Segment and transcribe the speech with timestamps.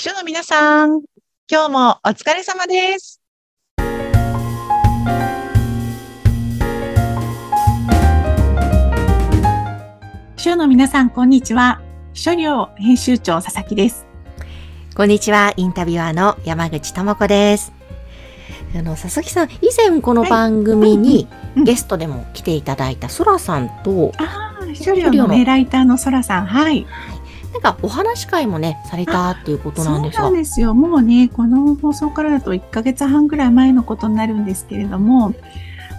[0.00, 1.02] 秘書の皆さん、
[1.46, 3.20] 今日もお疲れ様です。
[10.38, 11.82] 秘書の皆さん、こんにちは。
[12.14, 14.06] 秘書寮編集長佐々木です。
[14.96, 17.74] こんにちは、インタビュアーの山口智子です。
[18.74, 26.46] あの、佐々木さん、以前この番組にうんうんゲストでも来ていただいたソラさんと、ああ、秘書寮のね、ライターのそらさん。
[26.46, 26.86] はい。
[27.52, 30.42] なんかお話会もね、されたっていうことなんですがそうなん。
[30.42, 30.74] ですよ。
[30.74, 35.34] もうね、この放送からだと1ヶ月半ぐらい前のことになるんですけれども、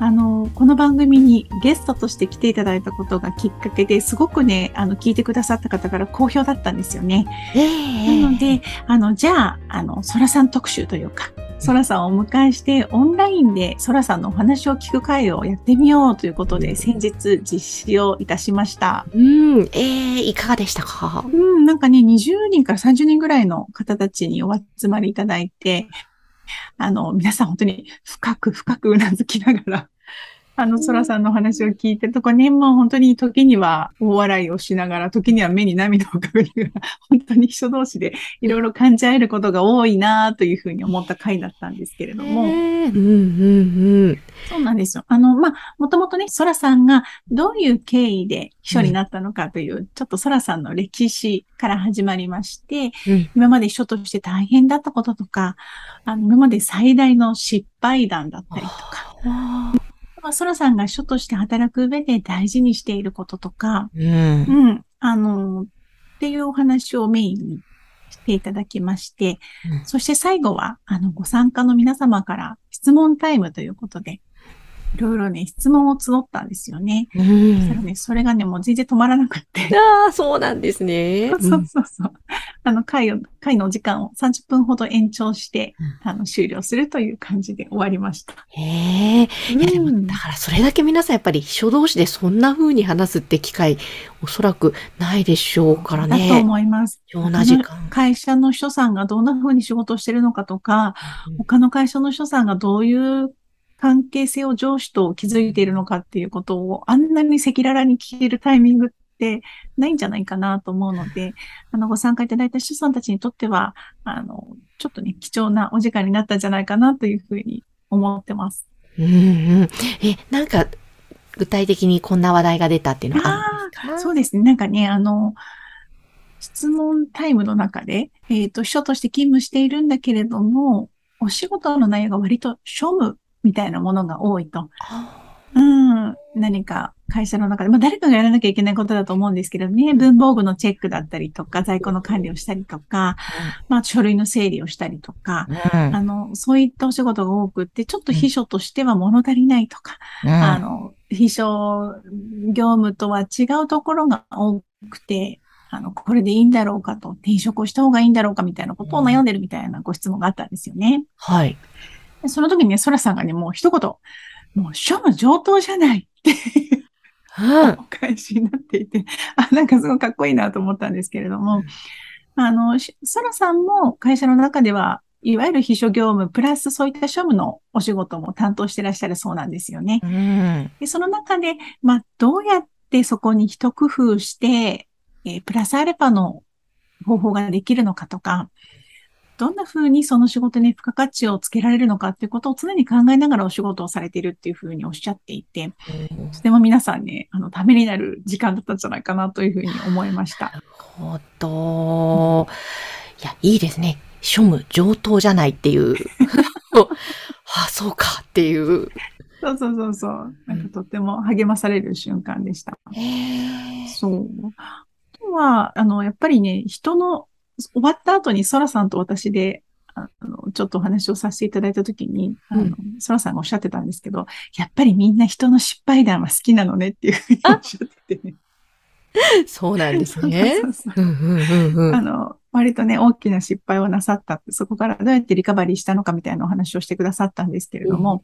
[0.00, 7.26] あの、この番組にゲストとして来ていただいたことがきっかけですごくね、あの、聞いてくださった方から好評だったんですよね。
[7.54, 19.06] えなので、あの、じゃあ、あの、ソラさん特集というか、ソラさんをお迎えして、オンラインでソラさんのお話を聞く会をやってみようということで、先日実施をいたしました。
[19.14, 21.24] うん、えー、いかがでしたか？
[21.26, 25.88] うん、なんかね、20人から30人ぐらいの方たちにお集まりいただいて、
[26.76, 29.88] あの、皆さん本当に深く深くうなずきながら、
[30.56, 44.18] あの、ソラさんのお話を聞いてるとこね、もう本当に時には大笑いをしながら、時には目に涙をかくりながら、本当に人同士でいろいろ感じ合えることが多いなというふうに思った回だったんですけれども、えーうん、うん、うん。
[44.48, 45.04] そうなんですよ。
[45.08, 55.56] あの、まあ、もともとね、ソラさんがどういう経緯で秘書になったのかという、ちょっとソラさんの歴史から始まりまして、うん今まで秘書として大変だったこととか、
[56.04, 59.63] あの、今まで最大の失敗談だったりとか、あ
[60.24, 64.68] まあ、ソラさんが秘書として働く上で大事にしていることとか、ーうん。
[64.68, 65.66] うん、あの、っ
[66.18, 67.60] ていうお話をメインに
[68.08, 69.38] していただきまして、
[69.70, 74.22] うんそして最後は、あの、ご参加の皆様から質問タイムということで、
[74.94, 77.08] いろいろね、質問を募ったんですよね。
[77.14, 77.84] うそしたらん。
[77.84, 79.68] ね、それがね、もう全然止まらなくって。
[79.76, 81.30] ああ、そうなんですね。
[81.30, 82.12] そうそうそうそう。
[82.62, 88.34] あの、会を、会の時間を30分ほど延長して、あの、終了するという感じで終わりました。
[88.50, 89.22] へえ。
[89.24, 93.78] いやでも、うんだからそれだけ皆さんやっぱり秘書同士でそんな風に話すって機会、
[94.22, 96.40] おそらくないでしょうからだとね。
[96.40, 97.02] 思います。
[97.06, 97.88] 貴重な時間。
[97.90, 100.94] 会社の秘書さんがどんな風に仕事をしてるのかとか、
[101.28, 103.30] うん他の会社の秘書さんがどういう
[103.84, 109.42] 関係性を上司と築いているのかっていうことをあんなに赤裸々に聞けるタイミングって
[109.76, 111.34] ないんじゃないかなと思うので、
[111.70, 113.74] あの、ご参加いただいた秘書さんたちにとっては、
[114.04, 118.66] あの、ちょっとね、貴重なお時間になったんじゃないかなというふうに思ってます。
[118.98, 119.68] うんうん。
[120.02, 120.64] え、なんか、
[121.36, 123.98] 具体的にこんな話題が出たっていうのはあるんですか？
[123.98, 124.42] そうですね。
[124.44, 125.34] なんかね、あの、
[126.40, 130.88] 質問タイムの中で、えっ、と、秘書として勤務しているんだけれども、
[131.20, 134.70] お仕事の内容が割と庶務みたいなものが多いと。
[134.80, 135.20] あ
[135.54, 136.16] うん。
[136.34, 143.16] 何か会社の中で、まあ誰かがやらなきゃいけないことだと思うんですけどね、文房具のチェックだったりとか、在庫の管理をしたりとか、
[143.68, 145.94] まあ書類の整理をしたりとか、うん。
[145.94, 150.30] あの、そういったお仕事が多くって、ちょっと秘書としては物足りないとか、うん。
[150.30, 151.94] あの、秘書
[152.52, 155.40] 業務とは違うところが多くて、
[155.70, 161.04] あの、これでいいんだろうかと、転職をした方がいいんだろうかみたいなことを悩んでるみたいなご質問があったんですよね。
[161.16, 161.56] はい。
[162.24, 163.80] でその時にね、ソラさんがね、もう一言、
[164.54, 166.32] もう庶務上等じゃないって
[167.38, 169.04] うん お返しになっていて、
[169.36, 171.62] あ、なんかすごいかっこいいなと思ったんですけれども、
[172.36, 180.00] あの、しソラさんも会社の中では、いわゆる秘書業務、プラスそういった庶務のお仕事も担当してらっしゃるそうなんですよね。
[180.02, 180.70] うん。
[180.80, 184.88] で、その中で、まあ、どうやってそこに一工夫して、
[185.26, 186.42] えープラスアルファの
[187.06, 188.50] 方法ができるのかとか、
[189.36, 195.72] どんな風にその仕事に付加価値をつけられるのかっていうことを常に考えながらお仕事をされているっていう風におっしゃっていて、
[196.32, 200.46] とても皆さんね、あの、ためになる時間だったんじゃないかなという風に思いました。
[200.46, 202.46] なるほど。
[203.22, 203.98] いや、いいですね。
[204.20, 205.96] 庶務上等じゃないっていう。
[207.56, 208.88] あ、そうかっていう。
[209.40, 210.34] そうそうそうそう。
[210.46, 212.78] なんかとっても励まされる瞬間でした。
[212.92, 214.28] へそう。
[214.56, 214.84] あ
[215.18, 217.26] とは、あの、やっぱりね、人の、
[217.58, 219.62] 終わった後にソラさんと私で、
[219.94, 224.26] あの、ちょっとお話をさせていただいたときに、あの、ソラさんがおっしゃってたんですけど、
[224.56, 228.28] やっぱりみんな人の失敗談は好きなのねっていうふうにおっしゃってて。
[228.28, 228.34] ね。
[229.46, 230.60] そうなんですね。
[230.96, 238.22] あの、割とね、大きな失敗をなさったって、そこからどうやってリカバリーしたのかみたいなお話をしてくださったんですけれども、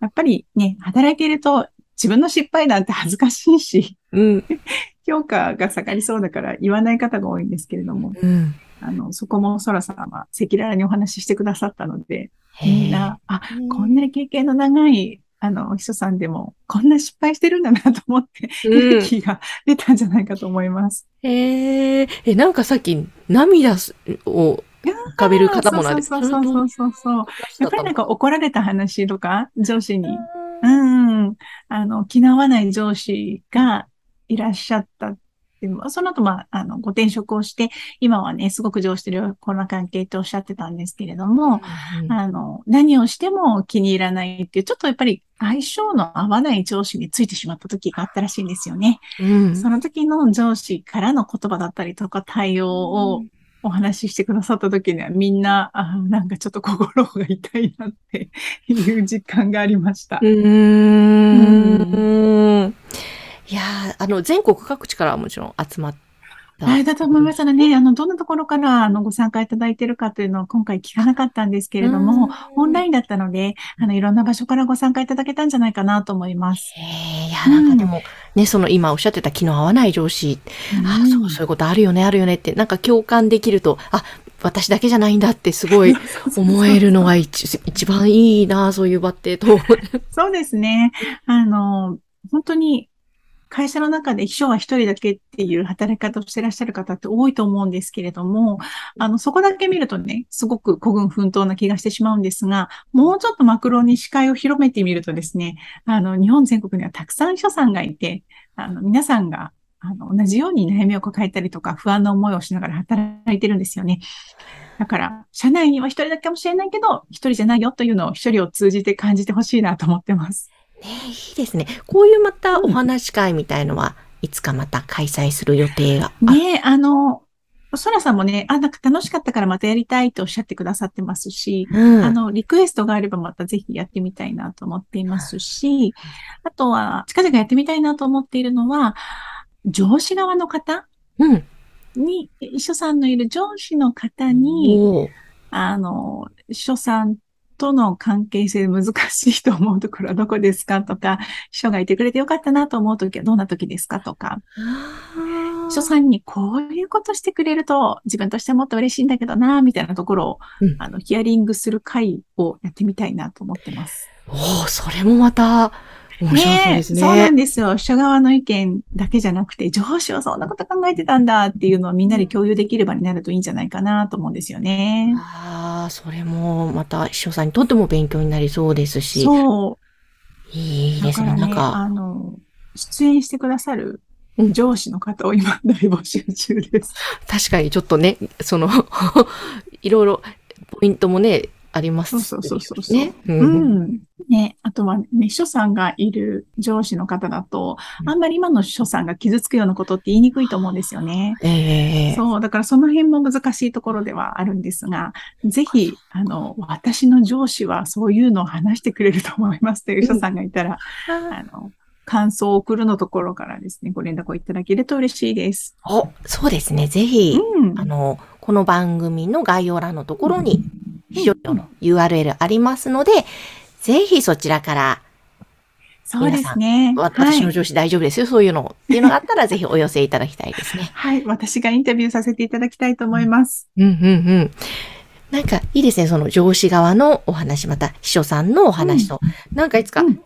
[0.00, 4.44] やっぱりね、働いていると自分の失敗談って恥ずかしいし、うん。
[5.06, 8.54] 評価が下がりそうだから言わない方が多いんですけれども、うん。
[8.80, 12.30] あの、そこもソラさんは赤裸々にお話ししてくださったので、
[12.62, 13.40] みんな、あ、
[13.70, 18.72] こんなに経験の長い、あの、秘書さんでも、こんな失敗してるんだなと思って、うん。
[19.00, 21.06] 勇気が出たんじゃないかと思います。
[21.22, 23.76] へえ、え、なんかさっき涙
[24.24, 27.24] を浮かべる方もなんですそうそうそうそうそう。
[27.60, 30.18] やっぱりなんか怒られた話とか、上司に、う
[30.62, 31.36] うん、
[31.68, 33.86] あの、気の合わない上司が
[34.28, 35.18] いらっしゃったっ
[35.88, 37.70] その後、まあ、あの、ご転職をして、
[38.00, 41.62] 今はね、すごく上司と良好な関係っておっしゃってたんですけれども、ん
[42.08, 49.00] あの、何をしても気に入らないっていう、ちょっとやっぱり相性の合わない上司についてしまった時があったらしいんですよね。
[49.20, 53.22] うんその時の上司からの言葉だったりとか対応を
[53.62, 58.30] お話ししてくださった時にはみんな、あなんかちょっと心が痛いなって
[58.68, 60.24] いう実感がありましたう。
[60.24, 61.86] ー
[62.68, 62.74] ん。
[63.48, 65.98] いやーあの、全国各地からはもちろん集まった。
[66.58, 76.72] あれだと思いましたらね、あの、どんなところからあのご参加いただいているかというのを今回聞かなかったんですけれども、オンラインだったので、あの、いろんな場所からご参加いただけたんじゃないかなと思います。
[76.78, 78.00] えーいや、なんかでも、
[78.34, 80.38] ね、その今おっしゃってた気の合わない上司、
[80.86, 84.02] あうんそう、そういうことあるよね、あるよねって、なんか共感できると、あ、
[84.42, 85.94] 私だけじゃないんだってすごい
[86.36, 89.58] 思えるのが一一番いいな、そういう場って、と。
[90.10, 90.92] そうですね。
[91.26, 91.98] あの、
[92.30, 92.88] 本当に
[93.48, 98.58] 会社の中で秘書は一人だけっていう働き方をしてらっしゃる方って多いと思うんですけれども、
[98.98, 108.24] あの、そこだけ見るとね、すごく孤軍奮闘な気がしてしまうんですが、もうちょっとマクロに視界を広めてみるとですね、あの、日本全国にはたくさん秘書さんがいて、
[108.56, 114.00] あの、皆さんが、あの、同じように悩みを抱えたりとか、不安な思いをしながら働いてるんですよね。
[114.78, 120.50] だから、社内には一人だけかもしれないけど、一人じゃないよというのを一人を通じて感じてほしいなと思ってます。
[120.82, 121.66] ねいいですね。
[121.86, 126.38] こういうまたお話し会みたいのは、いつかまた開催する予定がある？
[126.38, 127.22] ねえ、あの、
[127.74, 132.04] ソラさんもね、あ、なんか楽しかったからまたやりたいとおっしゃってくださってますし、うん。
[132.04, 135.92] あの、リクエストがあればまたぜひやってみたいなと思っていますし、
[136.42, 138.94] あとは、近々やってみたいなと思っているのは、
[139.66, 140.86] 上司側の方？
[141.18, 141.44] うん。
[141.96, 145.08] に、秘書さんのいる上司の方に、
[145.50, 147.16] あの、秘書さん
[147.56, 151.18] との関係性難しいと思うところはどこですかとか、
[151.50, 154.38] 秘書がいてくれてよかったなと思うときはどんなときですかとか、
[155.68, 160.76] 秘書さんにこういうことしてくれると自分としてはもっと嬉しいんだけどな、みたいなところを、うん。
[160.78, 164.08] あの、ヒアリングする会をやってみたいなと思ってます。
[164.28, 164.36] おー
[164.68, 165.72] それもまた、
[166.20, 166.98] 面白そうですね。
[167.00, 167.76] えそうなんですよ。
[167.76, 175.14] 秘書側の意見だけじゃなくて、上司はそんなこと考えてたんだっていうのをみんなで共有できる場になるといいんじゃないかなと思うんですよね。
[175.18, 179.78] ああ、それもまた秘書さんにとっても勉強になりそうですし、そ
[180.54, 180.56] う。
[180.56, 181.34] いいですね。
[181.34, 182.34] ね、なんか、あの、
[182.74, 184.00] 出演してくださる
[184.38, 186.94] うん上司の方を今大募集中です。
[187.26, 188.68] 確かにちょっとね、その、
[189.82, 190.22] いろいろ
[190.70, 193.12] ポイントもね、ありますそうそうそうそうね。
[193.26, 193.32] う。
[193.32, 194.00] うんん。
[194.28, 201.34] ね、あとはね、秘書さんがいる上司の方だと、うんあんまり今の秘書さんが傷つくようなことって言いにくいと思うんですよね。
[201.42, 205.12] ええそう、だからその辺も難しいところではあるんですが、
[205.44, 210.78] ぜひ、あの、私の上司はそういうのを話してくれると思いますという秘書さんがいたら、
[211.08, 211.70] あの、
[212.06, 215.76] 感想を送るのところからですね、ご連絡をいただけると嬉しいです。
[215.84, 216.86] お、そうですね。
[216.86, 217.84] ぜひ、うんあ。
[217.84, 220.62] の、この番組の概要欄のところに、
[221.16, 223.12] 秘書の URL ありますので、
[223.80, 225.02] ぜひそちらから、
[226.04, 226.94] そうですね。
[226.96, 230.90] 私の上司大丈夫ですよ、そういうのっていうのがあったら、 ぜひお寄せいただきたいですね。
[230.94, 231.24] はい。
[231.24, 233.68] 私がインタビューさせていただきたいと思います。
[233.76, 233.90] うんうんう
[234.44, 234.50] ん。
[235.32, 239.20] なんかいいですね、その上司側のお話、また秘書さんのお話と、
[239.52, 240.20] なんかいつか、うん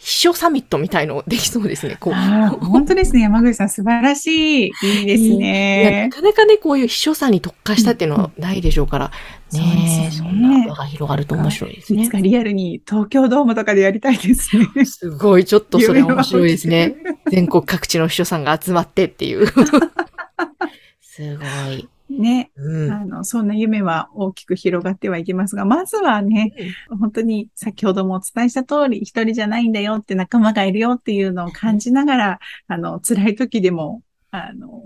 [0.00, 2.14] 秘書サミットみたいのできそうですね、こう。
[2.14, 3.20] 本当ですね。
[3.20, 4.72] 山口さん、素晴らしい。
[4.82, 6.16] いいですねな。
[6.16, 9.10] かなかね、こういう秘書さんに特化したっていうのはないでしょうから、
[9.52, 12.10] うんねえ、そそうですよねんな場が広がると面白いですねいつ。
[12.10, 14.84] かリアルに東京ドームとかでやりたいですね。
[14.86, 16.94] すごい、ちょっとそれ面白いですね。
[17.30, 19.46] 全国各地の秘書さんが集まってっていう。
[21.02, 21.88] すごい。
[22.12, 22.50] ね。
[22.56, 22.90] うん。
[22.92, 26.52] あの、そんな夢は大きく広がってはいきますが、まずはね、
[26.98, 32.38] 本当に先ほどもお伝えした通り、一人じゃないんだよって仲間がいるよっていうのを感じながら、
[32.68, 34.84] あの、辛い時でも、あの、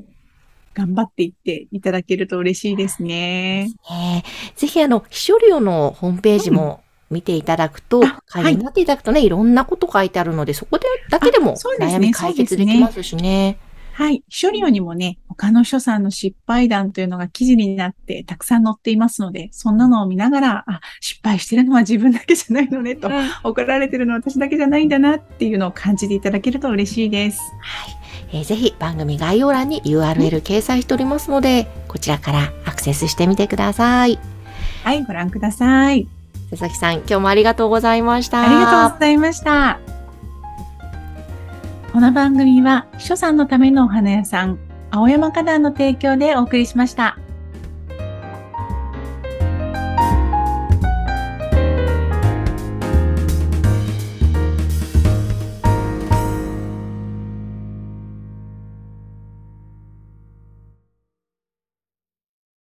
[0.75, 3.71] 頑張っていっていただけると嬉しいですね。
[3.90, 4.23] えー
[4.57, 13.59] ぜひあの、秘書寮のホームページも見ていただくと、あ会員になっていただくとね、いろんなこと書いてあるので、そこでだけでも悩み解決できますしね。
[13.94, 14.24] はい。
[14.28, 23.08] 書料にもね、他の書さんの失敗談というのが記事になってたくさん載っていますので、そんなのを見ながら、あ、失敗してるのは自分だけじゃないのねと、
[23.44, 27.40] 怒られてるのは私だけじゃないんだなっていうのを感じていただけると嬉しいです。
[28.32, 34.18] えーぜひ番組概要欄に URL 掲載しておりますので、こちらからアクセスしてみてください。
[34.82, 36.08] はい、ご覧ください。
[36.50, 38.42] 佐々木さん、今日もありがとうございました。
[38.42, 39.93] ありがとうございました。
[41.94, 44.58] この番組は、秘書さんのためのお花屋さん、
[44.90, 47.16] 青山花壇の提供でお送りしました。